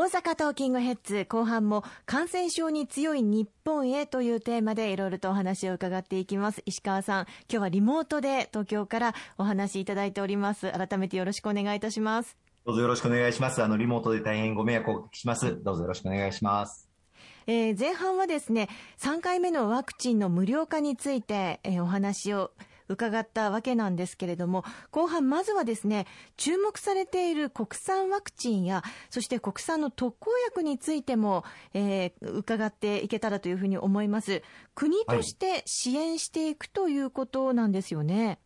[0.00, 6.62] 大阪トーキングヘッズ後半も感染症に強い日本へというテーマでいろいろとお話を伺っていきます。
[6.64, 10.72] 石川さん今日はリモートで東京からお話しいただいております。
[10.72, 12.38] 改めてよろしくお願いいたします。
[12.64, 13.62] どうぞよろしくお願いします。
[13.62, 15.62] あのリモートで大変ご迷惑をおかけします。
[15.62, 16.88] どうぞよろしくお願いします。
[17.46, 18.70] えー、前半はですね
[19.00, 22.52] 3回目のワクチンの無料化について、えー、お話を
[22.90, 34.42] 伺ったわけなんですけれども後半まずはですね注目されている国産ワクチンやそして国産の特効薬についても、えー、伺っていけたらというふうに思います
[34.74, 38.26] 国として支援していくということなんですよね。
[38.26, 38.38] はい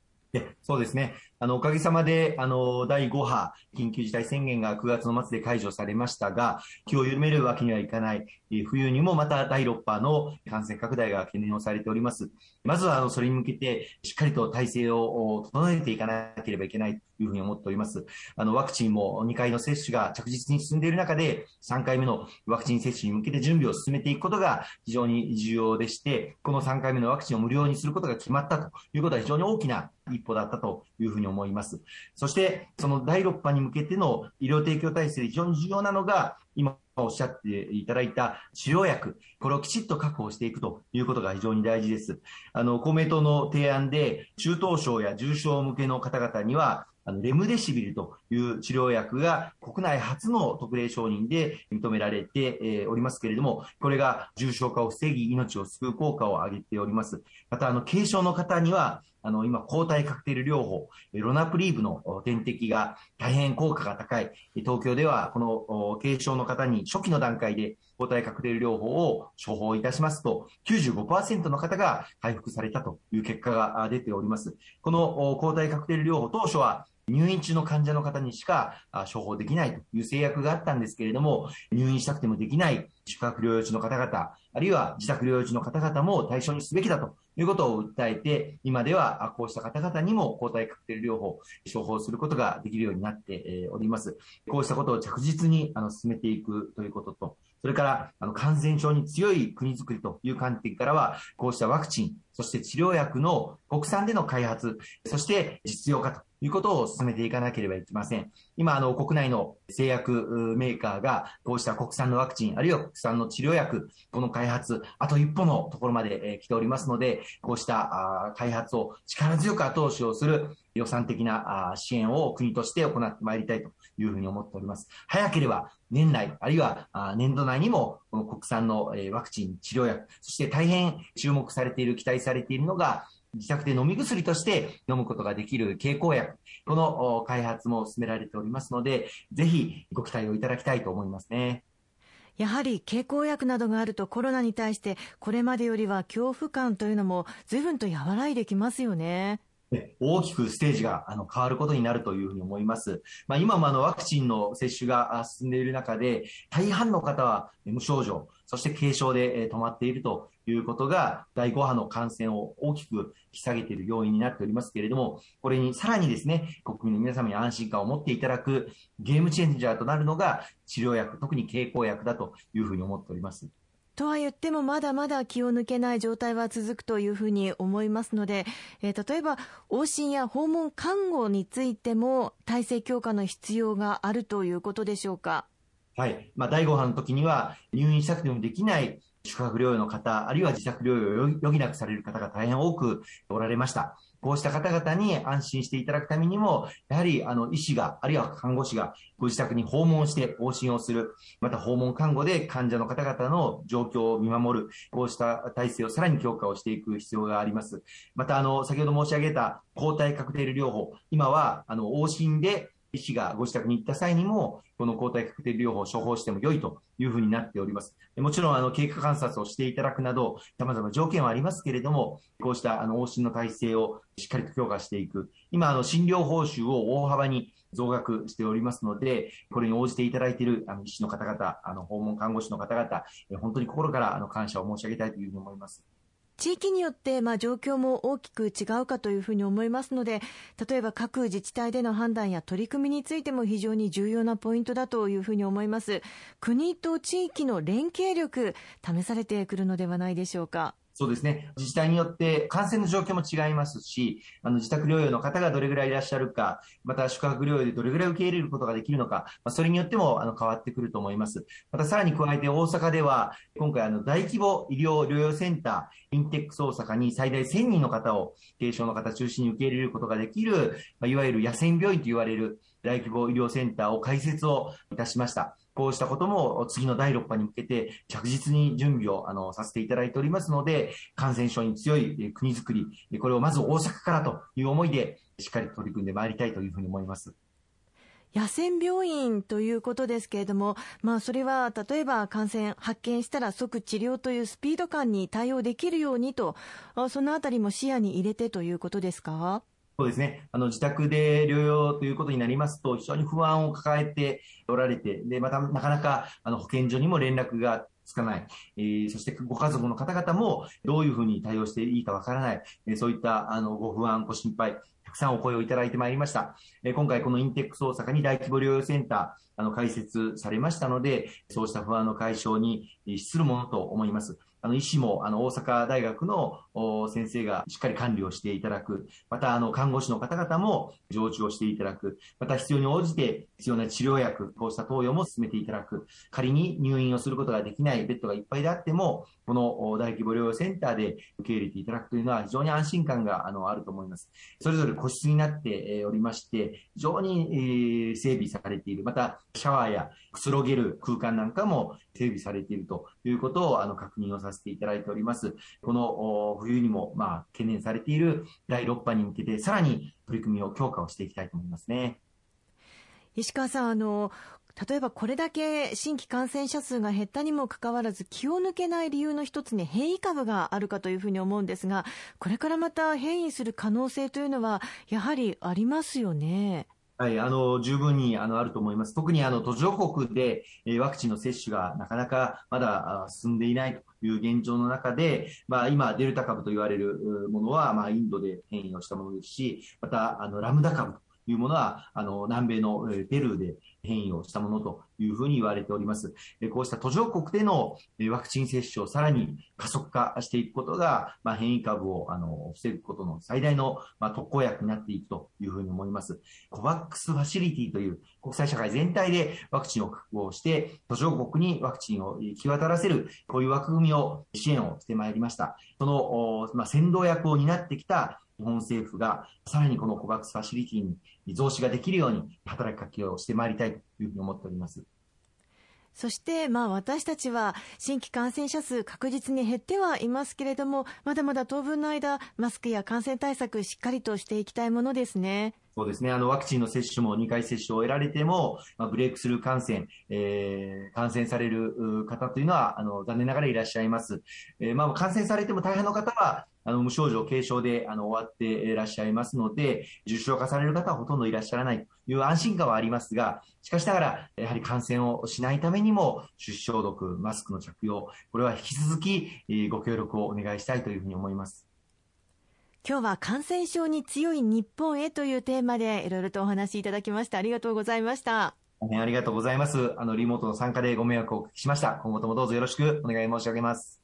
[0.62, 1.15] そうですね。
[1.38, 8.27] あの、おかげさまで、あの、第5波、緊急事態宣言が9月の末で解除されましたが、気を緩めるわけにはいかない。
[8.66, 12.30] 冬にもまた第6波の感染拡大が懸念をされております。
[12.62, 18.06] まずは、あの、それに向けて、しっかりと体制を整えていかなければいけないというふうに思っております。
[18.37, 31.80] あの、ワクチンも2回の接種が着実に進んでいる中で、3回目のワクチン接種に向けて準備を進めていくことが非常に重要でして、この3回目のワクチンを無料にすることが決まったということは非常に大きな一歩だったというふうにに思います。
[32.14, 42.20] そして、その第6波に向けての医療提供体制で非常に重要なのが、今おっしゃっていただいた治療薬、これをきちっと確保していくということが非常に大事です。
[42.53, 57.22] あの、公明党の提案で、中等症や重症向けの方々には、あのレムデシビルという治療薬が国内初の特例承認で認められてえおりますけれども、これが重症化を防ぎ、命を救う効果を上げております。
[57.50, 64.31] また、あの、軽症の方には、あの、今、抗体カクテル療法、ロナプリーブの点滴が大変効果が高い。
[64.55, 74.55] 東京では、この軽症の方に初期の段階で抗体カクテル療法を処方いたしますと、95%の方が回復されたという結果が出ております。
[74.83, 91.41] この抗体カクテル療法当初は入院中の患者の方にしか処方できないという制約があったんですけれども、入院したくてもできない宿泊療養中の方々、あるいは自宅療養中の方々も対象にすべきだということを訴えて、今ではこうした方々にも抗体カクテル療法、
[91.72, 94.17] 処方することができるようになっております。
[94.49, 104.76] こうしたことを着実に進めていくということと、それから、あの、感染症に強い国づくりという観点からは、こうしたワクチン、そして治療薬の国産での開発、
[105.06, 108.30] そして実用化ということを進めていかなければいけません。
[108.58, 110.12] 今、あの、国内の製薬
[110.58, 124.89] メーカーが、こうした国産のワクチン、あるいは国産の治療薬、この開発、あと一歩のところまで来ておりますので、こうした開発を力強く後押しをする予算的な支援を国として行ってまいりたいというふうに思っております。
[125.07, 141.65] 早ければ年内、あるいは年度内にも、この国産のワクチン、治療薬、そして大変注目されている、期待されているのが、自宅で飲み薬として飲むことができる経口薬、この開発も進められておりますので、ぜひご期待をいただきたいと思いますね。
[142.37, 149.41] やはり経口薬などがあるとコロナに対してこれまでよりは恐怖感というのも随分と和らいできますよね。
[150.01, 153.03] 大きくステージがあの変わることになるというふうに思います。
[153.27, 168.71] まあ、今もあのワクチンの接種が進んでいる中で、大半の方は無症状、そして軽症で止まっているということが、第5波の感染を大きく引き下げている要因になっておりますけれども、これにさらにですね、国民の皆様に安心感を持っていただく
[169.01, 173.49] ゲームチェンジャーとなるのが治療薬、特に経口薬だというふうに思っております。
[173.97, 178.44] とは言ってもまだまだ気を抜けない状態は続くというふうに思いますので、
[178.82, 179.38] えー、例えば
[179.71, 185.47] 往診や訪問看護についても体制強化の必要があるということでしょうか？
[185.97, 186.32] はい。
[186.34, 193.97] まあ、第5波の時には入院したくてもできない宿泊療養の方、あるいは自宅療養を余儀なくされる方が大変多くおられました。
[194.25, 207.83] こうした方々に安心していただくためにも、やはりあの医師が、あるいは看護師がご自宅に訪問して往診をする、また訪問看護で患者の方々の状況を見守る、こうした体制をさらに強化をしていく必要があります。
[208.15, 217.96] また、あの、先ほど申し上げた抗体カクテル療法、今は、あの、往診で医師がご自宅に行った際にも、この抗体カクテル療法を処方しても良いというふうになっております。
[218.17, 225.31] もちろん、あの、経過観察をしていただくなど、様々条件はありますけれども、こうしたあの往診の体制をしっかりと強化していく。
[225.50, 233.02] 今、あの、診療報酬を大幅に増額しておりますので、これに応じていただいているあの医師の方々、あの訪問看護師の方々、
[233.41, 235.85] 本当に心からあの感謝を申し上げたいというふうに思います。
[236.36, 240.20] 地域によって、まあ、状況も大きく違うかというふうに思いますので
[240.69, 246.02] 例えば各自治体での判断や取り組みについても非常に重要なポイントだというふうに思います。
[246.40, 248.54] 国と地域の連携力
[248.84, 250.75] 試されてくるのではないでしょうか。
[250.96, 251.50] そうですね。
[251.56, 261.44] 自治体によって感染の状況も違いますし、あの自宅療養の方がどれぐらいいらっしゃるか、また宿泊療養でどれぐらい受け入れることができるのか、まあ、それによってもあの変わってくると思います。
[261.73, 275.56] またさらに加えて大阪では、今回あの大規模医療療養センター、インテックス大阪に最大1000人の方を軽症の方中心に受け入れることができる、まあ、いわゆる野戦病院と言われる大規模医療センターを開設をいたしました。
[275.75, 282.87] こうしたことも次の第6波に向けて着実に準備をあのさせていただいておりますので、感染症に強い国づくり、
[283.19, 287.35] これをまず大阪からという思いでしっかり取り組んでまいりたいというふうに思います。
[288.37, 296.56] 野戦病院ということですけれども、まあ、それは例えば感染発見したら即治療というスピード感に対応できるようにと、
[297.09, 299.62] そのあたりも視野に入れてということですか？
[299.96, 300.49] そうですね。
[300.50, 308.46] あの、自宅で療養ということになりますと、非常に不安を抱えておられて、で、また、なかなか、あの、保健所にも連絡がつかない。
[308.76, 312.62] えー、そしてご家族の方々もどういうふうに対応していいかわからない。
[312.87, 316.56] えー、そういった、あの、ご不安、ご心配、たくさんお声をいただいてまいりました。
[316.82, 324.38] えー、今回このインテックス大阪に大規模療養センター、あの、開設されましたので、そうした不安の解消に資するものと思います。
[324.64, 326.58] あの、医師も、あの、大阪大学の
[327.11, 329.06] 先生がしっかり管理をしていただく。
[329.28, 332.19] また、あの、看護師の方々も常駐をしていただく。
[332.40, 336.06] また、必要に応じて必要な治療薬、こうした投与も進めていただく。
[336.31, 344.31] 仮に入院をすることができないベッドがいっぱいであっても、この大規模療養センターで受け入れていただくというのは非常に安心感があのあると思います。
[344.62, 349.05] それぞれ個室になっておりまして、非常に整備されている。
[349.05, 355.55] また、シャワーやくつろげる空間なんかも整備されているということをあの確認をさせていただいております。
[355.83, 362.21] この冬にもまあ懸念されている第6波に向けてさらに取り組みを強化をしていきたいと思いますね。
[363.37, 364.31] 石川さん、あの、
[364.89, 372.05] 例えばこれだけ新規感染者数が減ったにもかかわらず気を抜けない理由の一つに変異株があるかというふうに思うんですが
[372.41, 376.89] これからまた変異する可能性というのはやはりありますよね。
[377.16, 379.14] はい、あの、十分に、あの、あると思います。
[379.14, 396.35] 特に、あの、途上国で、えワクチンの接種がなかなかまだ進んでいないという現状の中で、まあ、今、デルタ株と言われるものは、まあ、インドで変異をしたものですし、また、あの、ラムダ株というものは、あの、南米のペルーで変異をしたものというふうに言われております。
[396.73, 397.96] こうした途上国での
[398.31, 406.41] ワクチン接種をさらに加速化していくことが、まあ、変異株をあの防ぐことの最大の、まあ、特効薬になっていくというふうに思います。
[406.70, 415.76] コバックスファシリティという国際社会全体でワクチンを確保して、途上国にワクチンを行き渡らせる、こういう枠組みを支援をしてまいりました。
[415.99, 421.05] その、まあ、先導役を担ってきた日本政府がさらにこの COVAX ファシリティ
[421.47, 425.03] に増資ができるように働きかけをしてまいりたいというふうに思っております。
[426.15, 435.75] そして、まあ私たちは新規感染者数確実に減ってはいますけれども、まだまだ当分の間、マスクや感染対策しっかりとしていきたいものですね。
[435.97, 436.33] そうですね。
[436.33, 444.43] あの、ワクチンの接種も2回接種を得られても、まあ、ブレイクスルー感染、えー、感染される方というのは、あの、残念ながらいらっしゃいます。
[444.81, 459.48] えー、まあ、感染されても大半の方は、あの、無症状、軽症で、あの、終わっていらっしゃいますので、重症化される方はほとんどいらっしゃらないという安心感はありますが、しかしながら、やはり感染をしないためにも、手指消毒、マスクの着用、これは引き続き、
[459.88, 461.86] ご協力をお願いしたいというふうに思います。
[463.06, 468.76] 今日は感染症に強い日本へというテーマでいろいろとお話しいただきましてありがとうございました。
[469.02, 470.14] ありがとうございます。
[470.16, 472.12] あの、リモートの参加でご迷惑をおかけしました。
[472.22, 474.23] 今後ともどうぞよろしくお願い申し上げます。